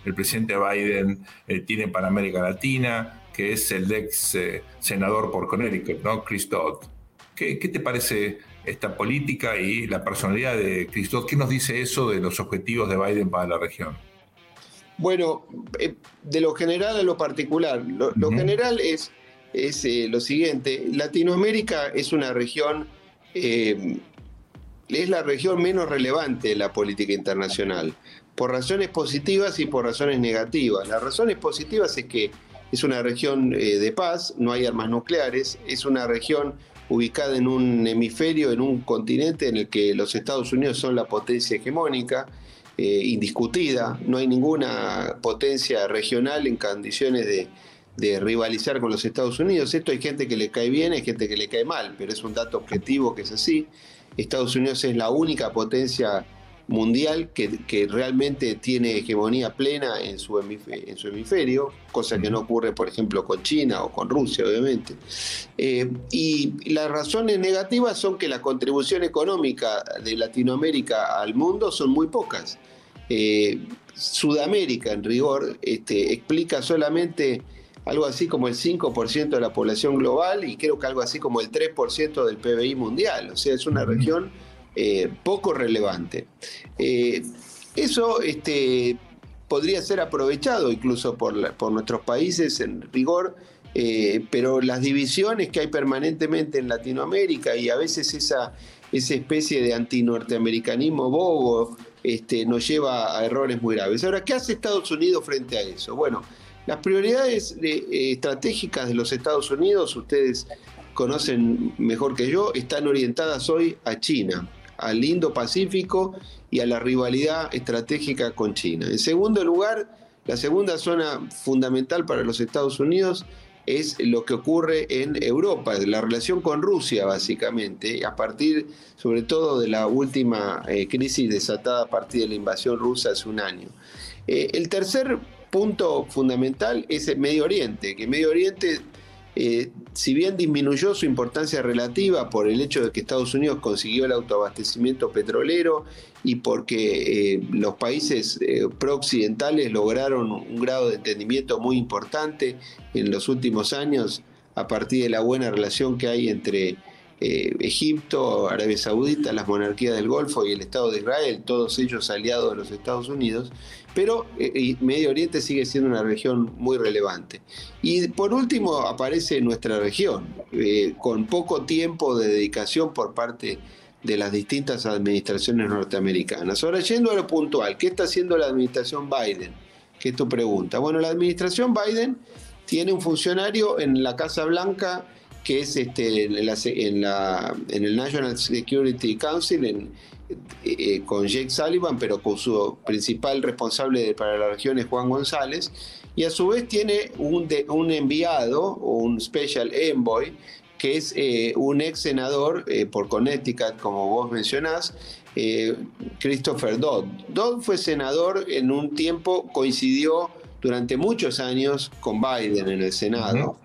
[0.04, 5.48] el presidente Biden eh, tiene para América Latina, que es el ex eh, senador por
[5.48, 6.22] Connecticut, ¿no?
[6.24, 6.84] Chris Dodd.
[7.34, 11.26] ¿Qué, te parece esta política y la personalidad de Chris Dodd?
[11.26, 13.96] ¿Qué nos dice eso de los objetivos de Biden para la región?
[14.98, 15.46] Bueno,
[15.78, 17.82] eh, de lo general a lo particular.
[17.84, 19.10] Lo, general es,
[19.52, 22.86] es lo siguiente, Latinoamérica es una región
[23.34, 23.98] eh,
[24.88, 27.94] es la región menos relevante de la política internacional,
[28.34, 30.88] por razones positivas y por razones negativas.
[30.88, 32.30] Las razones positivas es que
[32.72, 36.54] es una región eh, de paz, no hay armas nucleares, es una región
[36.88, 41.04] ubicada en un hemisferio, en un continente en el que los Estados Unidos son la
[41.04, 42.26] potencia hegemónica,
[42.76, 47.48] eh, indiscutida, no hay ninguna potencia regional en condiciones de,
[47.96, 49.74] de rivalizar con los Estados Unidos.
[49.74, 52.24] Esto hay gente que le cae bien, hay gente que le cae mal, pero es
[52.24, 53.66] un dato objetivo que es así.
[54.16, 56.24] Estados Unidos es la única potencia
[56.66, 62.72] mundial que, realmente tiene hegemonía plena en su, en su, hemisferio, cosa que no ocurre,
[62.72, 64.94] por ejemplo, con China o con Rusia, obviamente.
[65.58, 71.90] Eh, y las razones negativas son que la contribución económica de Latinoamérica al mundo son
[71.90, 72.58] muy pocas.
[73.10, 73.58] Eh,
[73.94, 77.42] Sudamérica, en rigor, este, explica solamente
[77.84, 81.40] algo así como el 5% de la población global y creo que algo así como
[81.40, 83.30] el 3% del PBI mundial.
[83.30, 84.30] O sea, es una región
[84.74, 86.26] eh, poco relevante.
[86.78, 87.22] Eh,
[87.76, 88.96] eso este,
[89.48, 93.36] podría ser aprovechado incluso por, por nuestros países en rigor
[93.74, 98.54] eh, pero las divisiones que hay permanentemente en Latinoamérica y a veces esa,
[98.92, 104.04] esa especie de antinorteamericanismo bobo este, nos lleva a errores muy graves.
[104.04, 105.96] Ahora, ¿qué hace Estados Unidos frente a eso?
[105.96, 106.22] Bueno,
[106.66, 110.46] las prioridades eh, estratégicas de los Estados Unidos, ustedes
[110.94, 114.48] conocen mejor que yo, están orientadas hoy a China,
[114.78, 116.14] al Indo-Pacífico
[116.50, 118.86] y a la rivalidad estratégica con China.
[118.86, 119.88] En segundo lugar,
[120.26, 123.26] la segunda zona fundamental para los Estados Unidos
[123.66, 129.60] es lo que ocurre en Europa, la relación con Rusia básicamente, a partir sobre todo
[129.60, 133.68] de la última eh, crisis desatada a partir de la invasión rusa hace un año.
[134.26, 135.18] Eh, el tercer
[135.54, 138.80] punto fundamental es el Medio Oriente, que Medio Oriente
[139.36, 144.04] eh, si bien disminuyó su importancia relativa por el hecho de que Estados Unidos consiguió
[144.04, 145.84] el autoabastecimiento petrolero
[146.24, 152.56] y porque eh, los países eh, pro-occidentales lograron un grado de entendimiento muy importante
[152.92, 154.24] en los últimos años
[154.56, 156.78] a partir de la buena relación que hay entre
[157.20, 162.50] Egipto, Arabia Saudita, las monarquías del Golfo y el Estado de Israel, todos ellos aliados
[162.50, 163.50] de los Estados Unidos,
[163.94, 167.40] pero eh, Medio Oriente sigue siendo una región muy relevante.
[167.80, 173.58] Y por último aparece nuestra región, eh, con poco tiempo de dedicación por parte
[174.02, 176.62] de las distintas administraciones norteamericanas.
[176.62, 179.54] Ahora, yendo a lo puntual, ¿qué está haciendo la administración Biden?
[179.98, 180.78] ¿Qué es tu pregunta?
[180.78, 182.18] Bueno, la administración Biden
[182.66, 185.06] tiene un funcionario en la Casa Blanca
[185.44, 189.90] que es este, en, en el National Security Council, en,
[190.64, 195.70] eh, con Jake Sullivan, pero con su principal responsable para la región es Juan González,
[196.16, 200.34] y a su vez tiene un, un enviado, un special envoy,
[200.78, 204.94] que es eh, un ex senador eh, por Connecticut, como vos mencionás,
[206.20, 207.06] Christopher Dodd.
[207.28, 210.30] Dodd fue senador en un tiempo, coincidió
[210.62, 213.58] durante muchos años con Biden en el Senado.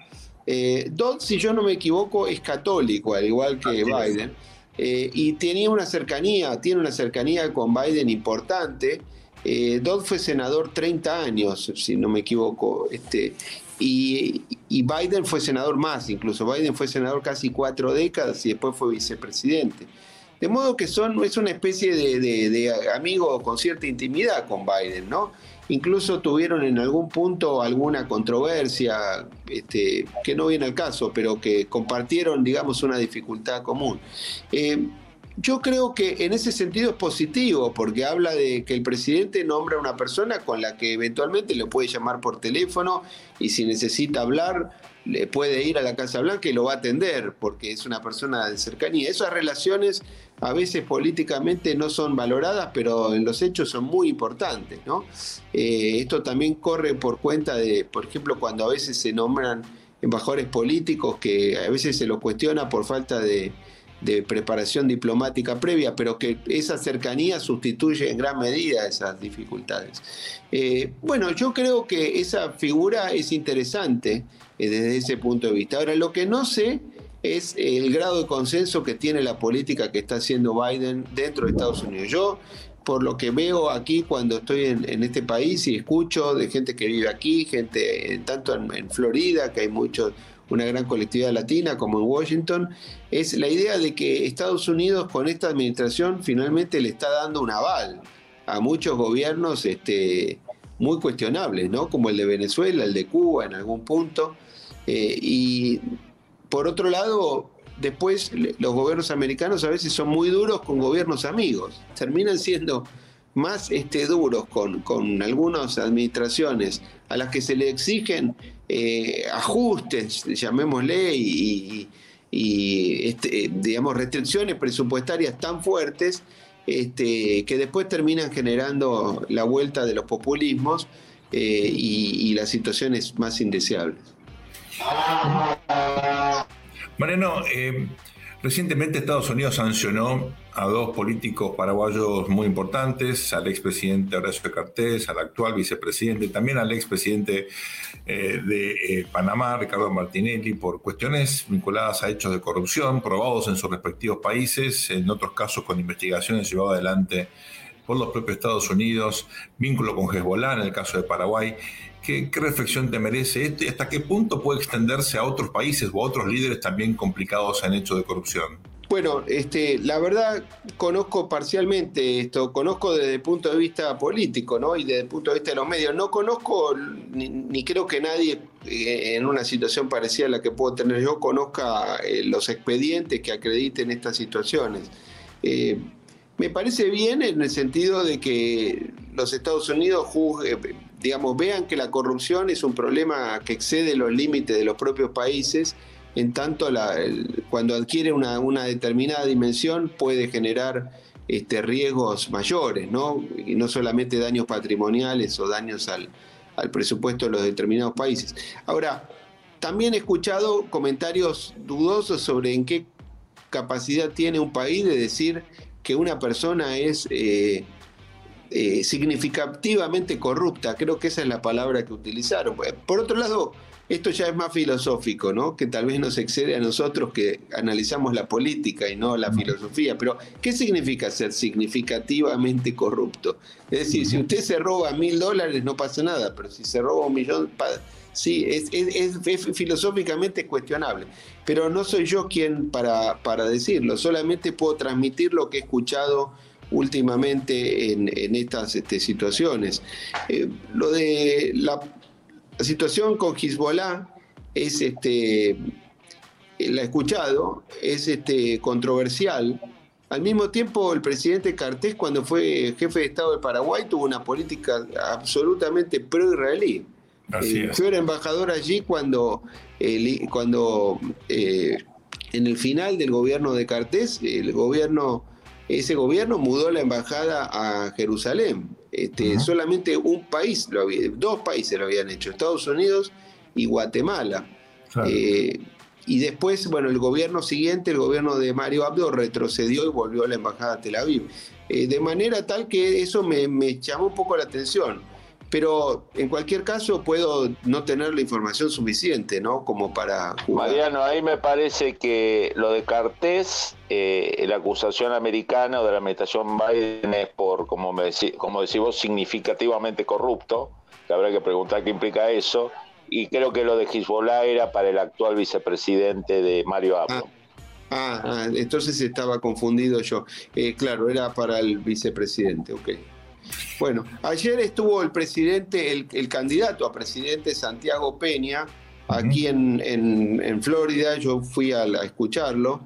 [0.91, 4.33] Dodd, si yo no me equivoco, es católico, al igual que Biden.
[4.81, 9.01] Eh, y tenía una cercanía, tiene una cercanía con Biden importante.
[9.43, 13.33] Eh, Dodd fue senador 30 años, si no me equivoco, este,
[13.77, 18.91] y, Biden fue senador más, incluso Biden fue senador casi cuatro décadas y después fue
[18.91, 19.85] vicepresidente.
[20.39, 25.09] De modo que son, es una especie de, de amigo con cierta intimidad con Biden,
[25.09, 25.33] ¿no?
[25.69, 31.67] Incluso tuvieron en algún punto alguna controversia, este, que no viene al caso, pero que
[31.67, 33.99] compartieron, digamos, una dificultad común.
[34.51, 34.87] Eh,
[35.41, 39.77] yo creo que en ese sentido es positivo, porque habla de que el presidente nombra
[39.77, 43.03] a una persona con la que eventualmente le puede llamar por teléfono
[43.39, 44.71] y si necesita hablar,
[45.05, 48.01] le puede ir a la Casa Blanca y lo va a atender, porque es una
[48.01, 49.09] persona de cercanía.
[49.09, 50.03] Esas relaciones
[50.41, 54.79] a veces políticamente no son valoradas, pero en los hechos son muy importantes.
[54.85, 55.05] ¿no?
[55.53, 59.63] Eh, esto también corre por cuenta de, por ejemplo, cuando a veces se nombran
[60.01, 63.51] embajadores políticos que a veces se los cuestiona por falta de,
[64.29, 70.01] preparación diplomática previa, pero que esa cercanía sustituye en gran medida esas dificultades.
[70.53, 74.23] Eh, bueno, yo creo que esa figura es interesante
[74.57, 75.77] eh, desde ese punto de vista.
[75.79, 76.79] Ahora, lo que no sé
[77.23, 81.51] es el grado de consenso que tiene la política que está haciendo Biden dentro de
[81.51, 82.07] Estados Unidos.
[82.09, 82.39] Yo,
[82.85, 86.87] por lo que veo aquí cuando estoy en, este país y escucho de gente que
[86.87, 90.13] vive aquí, gente tanto en, Florida, que hay mucho,
[90.49, 92.69] una gran colectividad latina, como en Washington,
[93.11, 97.51] es la idea de que Estados Unidos con esta administración finalmente le está dando un
[97.51, 98.01] aval
[98.47, 100.39] a muchos gobiernos este,
[100.79, 101.89] muy cuestionables, ¿no?
[101.89, 104.35] como el de Venezuela, el de Cuba en algún punto.
[104.87, 105.79] Eh, y
[106.49, 111.81] por otro lado, después los gobiernos americanos a veces son muy duros con gobiernos amigos.
[111.95, 112.83] Terminan siendo
[113.35, 118.35] más este, duros con, algunas administraciones a las que se le exigen
[118.67, 121.87] eh, ajustes, llamémosle, y,
[122.31, 126.21] este, digamos, restricciones presupuestarias tan fuertes
[126.67, 130.87] este, que después terminan generando la vuelta de los populismos
[131.31, 134.18] eh, y las situaciones más indeseables.
[136.97, 137.87] Mariano, eh,
[138.43, 145.19] recientemente Estados Unidos sancionó a dos políticos paraguayos muy importantes, al expresidente Horacio Cartés, al
[145.19, 147.47] actual vicepresidente, también al expresidente
[148.05, 153.55] eh, de eh, Panamá, Ricardo Martinelli, por cuestiones vinculadas a hechos de corrupción probados en
[153.55, 157.29] sus respectivos países, en otros casos con investigaciones llevadas adelante
[157.85, 161.55] por los propios Estados Unidos, vínculo con Hezbollah en el caso de Paraguay.
[162.09, 166.03] ¿Qué, reflexión te merece esto y hasta qué punto puede extenderse a otros países o
[166.03, 168.57] a otros líderes también complicados en hechos de corrupción?
[168.89, 170.43] Bueno, este, la verdad
[170.77, 174.75] conozco parcialmente esto, conozco desde el punto de vista político, ¿no?
[174.75, 175.93] Y desde el punto de vista de los medios.
[175.93, 180.73] No conozco, ni, creo que nadie eh, en una situación parecida a la que puedo
[180.73, 184.89] tener yo, conozca eh, los expedientes que acrediten estas situaciones.
[185.43, 190.07] me parece bien en el sentido de que los Estados Unidos
[190.99, 195.11] digamos, vean que la corrupción es un problema que excede los límites de los propios
[195.11, 195.75] países,
[196.15, 196.69] en tanto
[197.49, 200.91] cuando adquiere una, determinada dimensión puede generar
[201.27, 203.23] este, riesgos mayores, ¿no?
[203.45, 206.09] Y no solamente daños patrimoniales o daños al,
[206.73, 208.35] presupuesto de los determinados países.
[208.65, 209.07] Ahora,
[209.61, 212.85] también he escuchado comentarios dudosos sobre en qué
[213.49, 215.43] capacidad tiene un país de decir
[215.83, 217.63] que una persona es eh,
[218.51, 220.75] eh, significativamente corrupta.
[220.75, 222.55] Creo que esa es la palabra que utilizaron.
[222.85, 223.53] Por otro lado,
[223.89, 225.55] esto ya es más filosófico, ¿no?
[225.55, 229.97] Que tal vez nos excede a nosotros que analizamos la política y no la filosofía.
[229.97, 233.37] Pero, ¿qué significa ser significativamente corrupto?
[233.71, 237.07] Es decir, si usted se roba mil dólares no pasa nada, pero si se roba
[237.07, 237.49] un millón,
[238.13, 238.69] sí, es,
[239.53, 241.07] filosóficamente cuestionable.
[241.43, 246.31] Pero no soy yo quien para, para decirlo, solamente puedo transmitir lo que he escuchado
[246.71, 249.81] últimamente en, estas este, situaciones.
[250.27, 251.79] Eh, lo de la
[252.59, 254.05] la situación con Hezbollah
[254.53, 255.57] es, este,
[256.59, 259.61] la he escuchado, es este, controversial.
[260.09, 264.25] Al mismo tiempo, el presidente Cartés, cuando fue jefe de Estado de Paraguay, tuvo una
[264.25, 266.85] política absolutamente pro-israelí.
[267.41, 269.41] Eh, yo era embajador allí cuando,
[270.29, 271.77] cuando eh,
[272.33, 275.23] en el final del gobierno de Cartés, el gobierno,
[275.69, 278.75] ese gobierno mudó la embajada a Jerusalén.
[278.91, 283.11] Este, solamente un país, lo había, dos países lo habían hecho, Estados Unidos
[283.53, 284.47] y Guatemala.
[285.05, 285.59] Eh,
[286.07, 290.27] y después, bueno, el gobierno siguiente, el gobierno de Mario Abdo, retrocedió y volvió a
[290.27, 291.27] la embajada a Tel Aviv.
[291.69, 295.03] Eh, de manera tal que eso me, me llamó un poco la atención
[295.49, 299.65] pero en cualquier caso puedo no tener la información suficiente, ¿no?
[299.65, 305.85] Como para Mariano, ahí me parece que lo de Cartés, eh, la acusación americana o
[305.85, 310.69] de la administración Biden es por, como, me como decís vos, significativamente corrupto,
[311.07, 312.71] que habrá que preguntar qué implica eso,
[313.09, 317.27] y creo que lo de Hezbollah era para el actual vicepresidente de Mario Abdo.
[317.89, 320.25] Ah, ah, ah entonces estaba confundido yo.
[320.55, 322.89] Eh, claro, era para el vicepresidente, ok.
[323.79, 328.65] Bueno, ayer estuvo el presidente, el, candidato a presidente Santiago Peña,
[329.07, 331.17] aquí en, Florida.
[331.17, 332.81] Yo fui a, escucharlo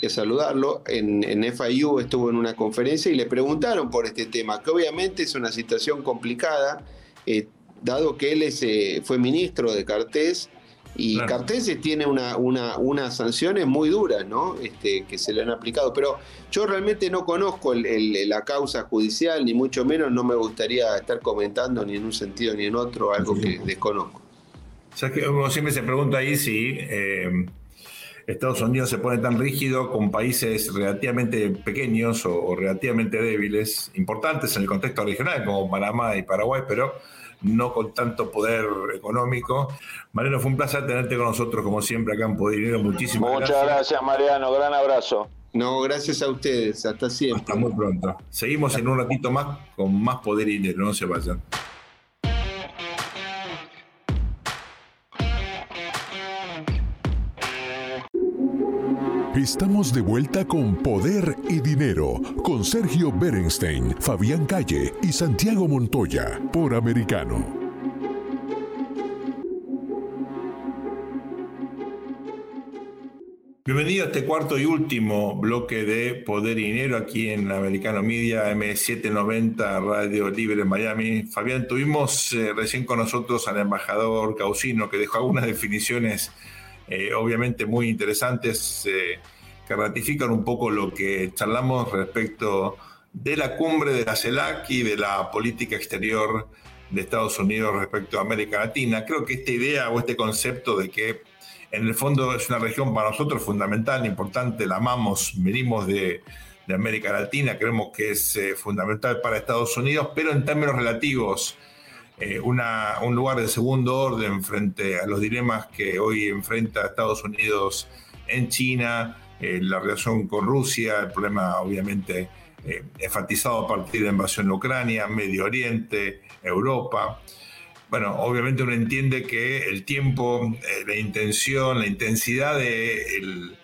[0.00, 0.82] y a saludarlo.
[0.86, 5.34] En, FIU estuvo en una conferencia y le preguntaron por este tema, que obviamente es
[5.34, 6.84] una situación complicada,
[7.26, 7.48] eh,
[7.82, 10.48] dado que él eh, fue ministro de Cartés
[10.96, 11.44] y claro.
[11.82, 14.56] tiene una, una, unas sanciones muy duras, ¿no?
[14.56, 15.92] Este, que se le han aplicado.
[15.92, 16.18] Pero
[16.50, 21.84] yo realmente no conozco la causa judicial, ni mucho menos no me gustaría estar comentando
[21.84, 24.22] ni en un sentido ni en otro algo que desconozco.
[24.92, 27.46] O sea, que uno siempre se pregunta ahí si eh,
[28.26, 34.62] Estados Unidos se pone tan rígido con países relativamente pequeños o relativamente débiles, importantes en
[34.62, 36.94] el contexto regional, como Panamá y Paraguay, pero
[37.42, 39.68] no con tanto poder económico.
[40.12, 42.82] Mariano, fue un placer tenerte con nosotros, como siempre, acá en Poder Dinero.
[42.82, 43.58] Muchísimas gracias.
[43.58, 44.52] Muchas gracias, Mariano.
[44.52, 45.28] Gran abrazo.
[45.52, 46.84] No, gracias a ustedes.
[46.84, 47.40] Hasta siempre.
[47.40, 48.16] Hasta muy pronto.
[48.30, 50.84] Seguimos en un ratito más con más Poder y Dinero.
[50.84, 51.40] No se vayan.
[59.36, 66.40] Estamos de vuelta con Poder y Dinero, con Sergio Berenstein, Fabián Calle y Santiago Montoya,
[66.50, 67.46] por Americano.
[73.66, 78.50] Bienvenido a este cuarto y último bloque de Poder y Dinero aquí en Americano Media
[78.54, 81.22] M790 Radio Libre en Miami.
[81.24, 86.32] Fabián, tuvimos eh, recién con nosotros al embajador Causino que dejó algunas definiciones
[86.88, 89.18] eh, obviamente muy interesantes eh,
[89.66, 92.76] que ratifican un poco lo que charlamos respecto
[93.12, 96.48] de la cumbre de la CELAC y de la política exterior
[96.90, 99.04] de Estados Unidos respecto a América Latina.
[99.04, 101.22] Creo que esta idea o este concepto de que
[101.72, 106.22] en el fondo es una región para nosotros fundamental, importante, la amamos, venimos de,
[106.68, 111.56] América Latina, creemos que es eh, fundamental para Estados Unidos, pero en términos relativos
[112.18, 117.88] eh, un lugar de segundo orden frente a los dilemas que hoy enfrenta Estados Unidos
[118.26, 122.30] en China, eh, la relación con Rusia, el problema obviamente
[122.64, 127.20] eh, enfatizado a partir de la invasión de Ucrania, Medio Oriente, Europa.
[127.90, 130.54] Bueno, obviamente uno entiende que el tiempo,
[130.86, 133.56] la intención, la intensidad de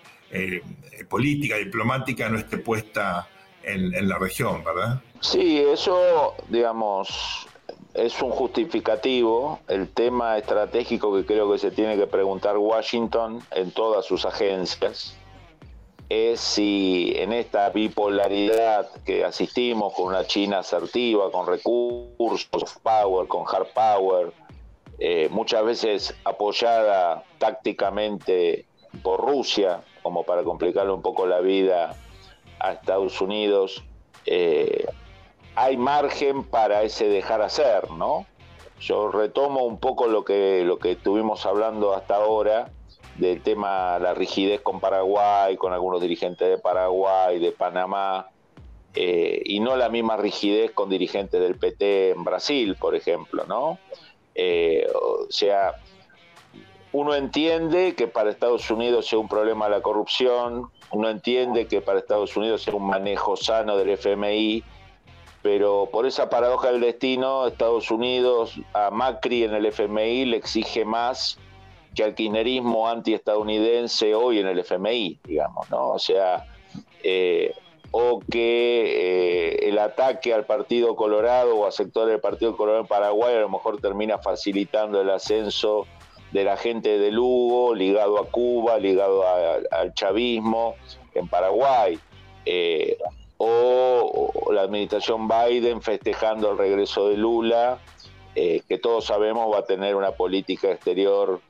[1.08, 3.28] política, diplomática no esté puesta
[3.64, 5.00] en la región, ¿verdad?
[5.20, 7.48] Sí, eso, digamos,
[7.94, 9.58] es un justificativo.
[9.68, 15.16] El tema estratégico que creo que se tiene que preguntar Washington en todas sus agencias
[16.08, 23.44] es si en esta bipolaridad que asistimos con una China asertiva, con recursos, power, con
[23.46, 24.32] hard power,
[24.98, 28.66] eh, muchas veces apoyada tácticamente
[29.02, 31.96] por Rusia, como para complicarle un poco la vida
[32.58, 33.82] a Estados Unidos,
[34.26, 34.84] eh,
[35.54, 38.26] hay margen para ese dejar hacer, ¿no?
[38.80, 42.70] Yo retomo un poco lo que, lo que estuvimos hablando hasta ahora
[43.16, 48.28] del tema la rigidez con Paraguay, con algunos dirigentes de Paraguay, de Panamá,
[48.94, 53.78] eh, y no la misma rigidez con dirigentes del PT en Brasil, por ejemplo, ¿no?
[54.34, 55.76] Eh, o sea,
[56.92, 61.98] uno entiende que para Estados Unidos sea un problema la corrupción, uno entiende que para
[61.98, 64.62] Estados Unidos sea un manejo sano del FMI,
[65.42, 70.84] pero por esa paradoja del destino, Estados Unidos a Macri en el FMI le exige
[70.84, 71.38] más
[71.94, 75.90] que al kirchnerismo antiestadounidense hoy en el FMI, digamos, ¿no?
[75.90, 76.46] O sea,
[77.02, 77.54] eh,
[77.90, 82.86] o que eh, el ataque al Partido Colorado o a sectores del Partido Colorado en
[82.86, 85.86] Paraguay a lo mejor termina facilitando el ascenso
[86.30, 90.76] de la gente de Lugo, ligado a Cuba, ligado al chavismo
[91.14, 91.98] en Paraguay.
[92.46, 92.96] Eh,
[93.44, 97.78] o, la administración Biden festejando el regreso de Lula,
[98.34, 101.40] eh, que todos sabemos va a tener una política exterior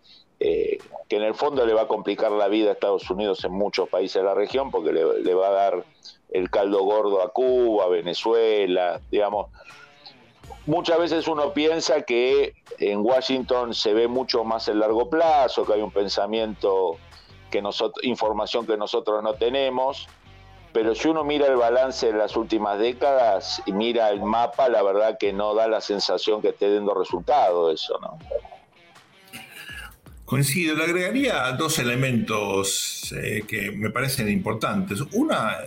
[1.09, 3.88] que en el fondo le va a complicar la vida a Estados Unidos en muchos
[3.88, 5.84] países de la región porque le va a dar
[6.32, 9.51] el caldo gordo a Cuba, a Venezuela, digamos.
[10.66, 15.74] Muchas veces uno piensa que en Washington se ve mucho más el largo plazo, que
[15.74, 16.99] hay un pensamiento,
[17.51, 20.09] que nosotros, información que nosotros no tenemos,
[20.73, 24.83] pero si uno mira el balance de las últimas décadas y mira el mapa, la
[24.83, 28.18] verdad que no da la sensación que esté dando resultado eso, ¿no?
[30.25, 35.03] Coincido, le agregaría dos elementos eh, que me parecen importantes.
[35.12, 35.59] Una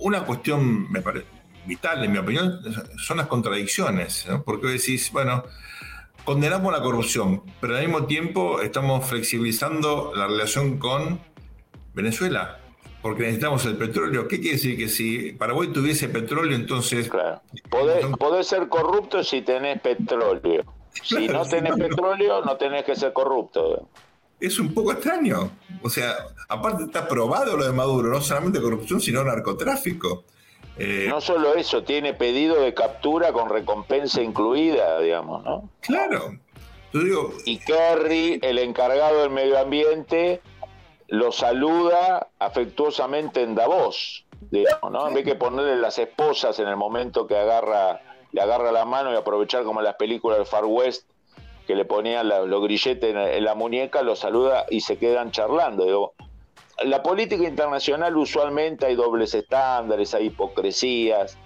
[0.00, 1.26] una cuestión, me parece,
[1.66, 2.60] vital, en mi opinión,
[2.98, 5.44] son las contradicciones, porque decís, bueno,
[6.24, 11.20] condenamos la corrupción, pero al mismo tiempo estamos flexibilizando la relación con
[11.94, 12.58] Venezuela,
[13.02, 14.28] porque necesitamos el petróleo.
[14.28, 14.76] ¿Qué quiere decir?
[14.76, 17.08] Que si Paraguay tuviese petróleo, entonces...
[17.08, 17.40] Claro.
[18.18, 20.64] Podés, ser corrupto si tenés petróleo.
[21.04, 23.88] Si no tenés petróleo, no tenés que ser corrupto
[24.40, 25.50] es un poco extraño.
[25.82, 26.16] O sea,
[26.48, 30.24] aparte está probado lo de Maduro, no solamente corrupción, sino narcotráfico.
[30.78, 35.68] Eh, no solo eso, tiene pedido de captura con recompensa incluida, digamos, ¿no?
[35.80, 36.38] Claro.
[37.44, 40.40] y Kerry, el encargado del medio ambiente,
[41.10, 45.08] lo saluda afectuosamente en Davos, digamos, ¿no?
[45.08, 48.00] En vez que ponerle las esposas en el momento que agarra,
[48.30, 51.10] le agarra la mano y aprovechar como las películas del Far West
[51.66, 56.14] que le ponían los grilletes en, la muñeca, lo saluda y se quedan charlando.
[56.84, 61.36] La política internacional usualmente hay dobles estándares, hay hipocresías,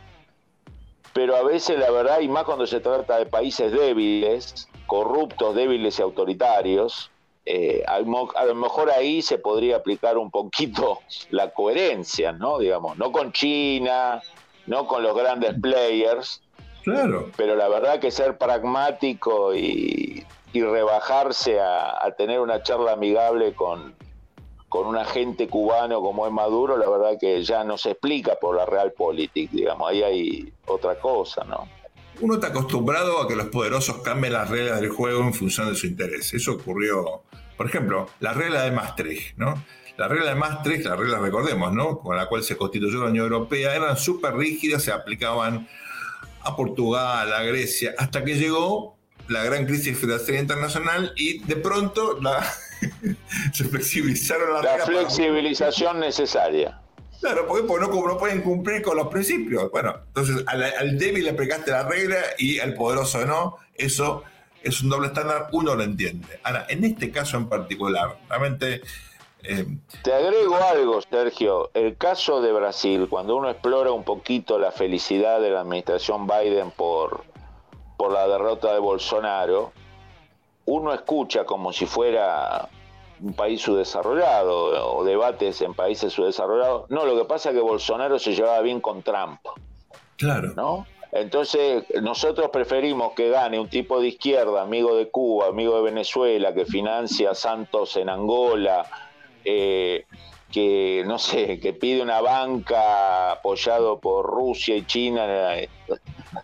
[1.14, 5.98] pero a veces la verdad, y más cuando se trata de países débiles, corruptos, débiles
[5.98, 7.10] y autoritarios,
[7.46, 12.58] eh, a, lo mejor ahí se podría aplicar un poquito la coherencia, ¿no?
[12.58, 14.22] Digamos, no con China,
[14.66, 16.40] no con los grandes players,
[16.84, 17.30] Claro.
[17.36, 23.94] Pero la verdad que ser pragmático y, rebajarse a, tener una charla amigable con,
[24.68, 28.54] con un agente cubano como es Maduro, la verdad que ya no se explica por
[28.54, 31.66] la realpolitik, digamos, ahí hay otra cosa, ¿no?
[32.20, 35.74] Uno está acostumbrado a que los poderosos cambien las reglas del juego en función de
[35.74, 36.32] su interés.
[36.32, 37.22] Eso ocurrió,
[37.56, 39.64] por ejemplo, la regla de Maastricht, ¿no?
[39.96, 41.98] La regla de Maastricht, la regla recordemos, ¿no?
[41.98, 45.68] Con la cual se constituyó la Unión Europea, eran súper rígidas, se aplicaban
[46.42, 48.96] a Portugal, a Grecia, hasta que llegó
[49.28, 52.44] la gran crisis financiera internacional y de pronto la,
[53.52, 56.80] se flexibilizaron las La flexibilización necesaria.
[57.20, 59.70] Claro, porque, no, no, pueden cumplir con los principios.
[59.70, 63.56] Bueno, entonces al, débil le aplicaste la regla y al poderoso no.
[63.74, 64.24] Eso
[64.62, 66.40] es un doble estándar, uno lo entiende.
[66.42, 68.82] Ahora, en este caso en particular, realmente
[69.42, 69.66] eh,
[70.02, 71.70] Te agrego algo, Sergio.
[71.74, 76.70] El caso de Brasil, cuando uno explora un poquito la felicidad de la administración Biden
[76.70, 77.24] por,
[77.96, 79.72] por la derrota de Bolsonaro,
[80.66, 82.68] uno escucha como si fuera
[83.24, 86.90] un país subdesarrollado o debates en países subdesarrollados.
[86.90, 89.40] No, lo que pasa es que Bolsonaro se llevaba bien con Trump.
[90.18, 90.52] Claro.
[90.54, 90.86] ¿No?
[91.10, 96.52] Entonces, nosotros preferimos que gane un tipo de izquierda, amigo de Cuba, amigo de Venezuela,
[96.52, 98.84] que financia a Santos en Angola,
[99.44, 100.04] eh,
[100.52, 105.70] que no sé, que pide una banca apoyado por Rusia y China, eh,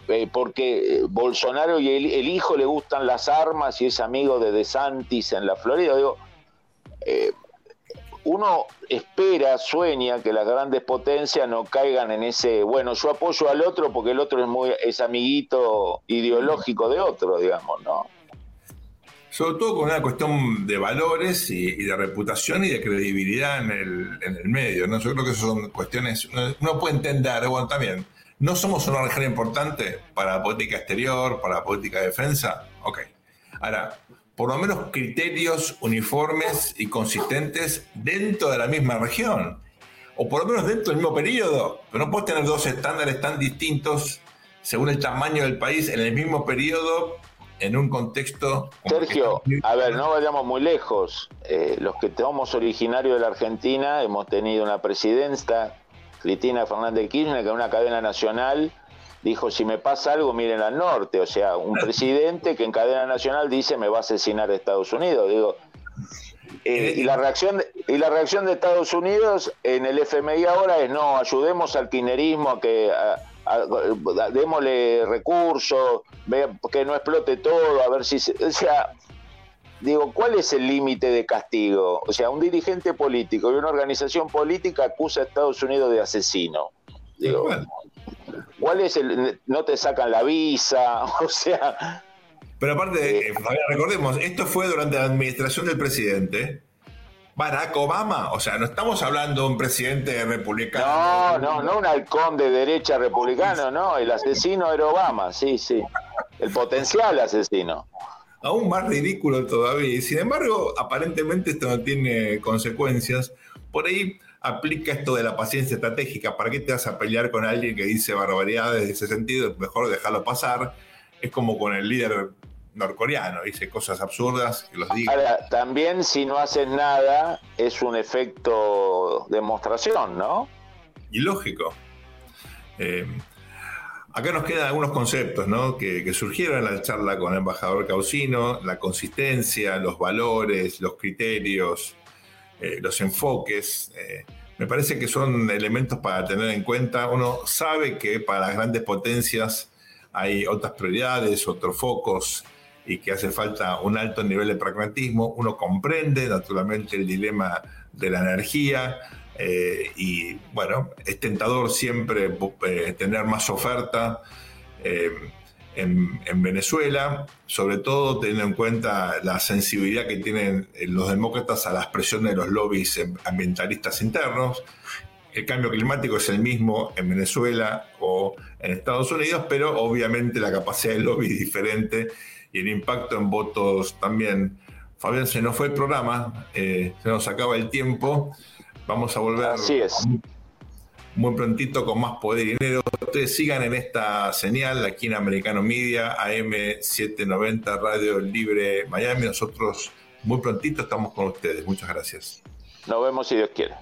[0.08, 5.32] eh, porque Bolsonaro y el, hijo le gustan las armas y es amigo de DeSantis
[5.32, 5.96] en la Florida.
[5.96, 6.16] Digo,
[7.06, 7.32] eh,
[8.24, 13.62] uno espera, sueña que las grandes potencias no caigan en ese, bueno, yo apoyo al
[13.62, 18.06] otro porque el otro es muy es amiguito ideológico de otro, digamos, ¿no?
[19.30, 24.44] Sobre todo con una cuestión de valores y, de reputación y de credibilidad en el,
[24.44, 24.98] medio, ¿no?
[24.98, 26.28] Yo creo que esas son cuestiones,
[26.60, 28.04] uno puede entender, bueno, también,
[28.40, 32.98] no somos una región importante para la política exterior, para la política de defensa, ok.
[33.60, 34.00] Ahora,
[34.40, 39.60] por lo menos criterios uniformes y consistentes dentro de la misma región,
[40.16, 41.82] o por lo menos dentro del mismo periodo.
[41.92, 44.18] Pero no puedes tener dos estándares tan distintos
[44.62, 47.18] según el tamaño del país en el mismo periodo
[47.58, 48.70] en un contexto...
[48.86, 51.28] Sergio, a ver, no vayamos muy lejos.
[51.44, 55.76] Eh, los que somos originarios de la Argentina hemos tenido una presidenta,
[56.22, 58.72] Cristina Fernández Kirchner, que en una cadena nacional
[59.22, 61.20] dijo, si me pasa algo, miren al norte.
[61.20, 64.92] O sea, un presidente que en cadena nacional dice, me va a asesinar a Estados
[64.92, 65.28] Unidos.
[65.28, 65.56] Digo,
[66.64, 70.78] eh, y, la reacción de, y la reacción de Estados Unidos en el FMI ahora
[70.78, 72.92] es, no, ayudemos al kirchnerismo a que...
[74.32, 76.02] démosle recursos,
[76.70, 78.16] que no explote todo, a ver si...
[78.16, 78.92] o sea,
[79.80, 82.02] digo, ¿cuál es el límite de castigo?
[82.06, 86.70] O sea, un dirigente político y una organización política acusa a Estados Unidos de asesino.
[87.18, 87.48] Digo,
[88.60, 89.40] ¿Cuál es el.?
[89.46, 92.04] No te sacan la visa, o sea.
[92.58, 93.34] Pero aparte, eh,
[93.68, 96.62] recordemos, esto fue durante la administración del presidente.
[97.34, 101.38] Barack Obama, o sea, no estamos hablando de un presidente republicano.
[101.38, 105.82] No, no, no un halcón de derecha republicano, no, el asesino era Obama, sí, sí.
[106.38, 107.88] El potencial asesino.
[108.42, 110.02] Aún más ridículo todavía.
[110.02, 113.32] Sin embargo, aparentemente esto no tiene consecuencias.
[113.72, 116.36] Por ahí aplica esto de la paciencia estratégica.
[116.36, 119.54] ¿Para qué te vas a pelear con alguien que dice barbaridades en ese sentido?
[119.58, 120.74] Mejor dejarlo pasar.
[121.20, 122.30] Es como con el líder
[122.74, 125.12] norcoreano, dice cosas absurdas que los diga.
[125.12, 130.48] Ahora, también si no haces nada es un efecto demostración, ¿no?
[131.10, 131.74] Y lógico.
[132.78, 133.06] Eh,
[134.12, 135.76] acá nos quedan algunos conceptos ¿no?
[135.76, 141.96] que, surgieron en la charla con el embajador Causino, la consistencia, los valores, los criterios,
[142.60, 143.92] eh, los enfoques.
[143.96, 144.24] Eh,
[144.58, 147.08] me parece que son elementos para tener en cuenta.
[147.08, 149.70] Uno sabe que para las grandes potencias
[150.12, 152.44] hay otras prioridades, otros focos
[152.84, 155.28] y que hace falta un alto nivel de pragmatismo.
[155.36, 158.98] Uno comprende naturalmente el dilema de la energía
[159.38, 162.36] eh, y bueno, es tentador siempre
[162.98, 164.22] tener más oferta
[165.76, 171.82] en, Venezuela, sobre todo teniendo en cuenta la sensibilidad que tienen los demócratas a la
[171.82, 174.62] expresión de los lobbies ambientalistas internos.
[175.32, 180.50] El cambio climático es el mismo en Venezuela o en Estados Unidos, pero obviamente la
[180.50, 182.08] capacidad del lobby es diferente
[182.52, 184.58] y el impacto en votos también.
[184.98, 188.36] Fabián, se nos fue el programa, eh, se nos acaba el tiempo.
[188.86, 189.46] Vamos a volver.
[189.50, 190.04] Así es
[191.20, 192.80] muy prontito con más poder y dinero.
[192.98, 199.26] Ustedes sigan en esta señal aquí en Americano Media, AM790 Radio Libre Miami.
[199.26, 199.92] Nosotros
[200.24, 201.66] muy prontito estamos con ustedes.
[201.66, 202.42] Muchas gracias.
[202.86, 203.74] Nos vemos si Dios quiere.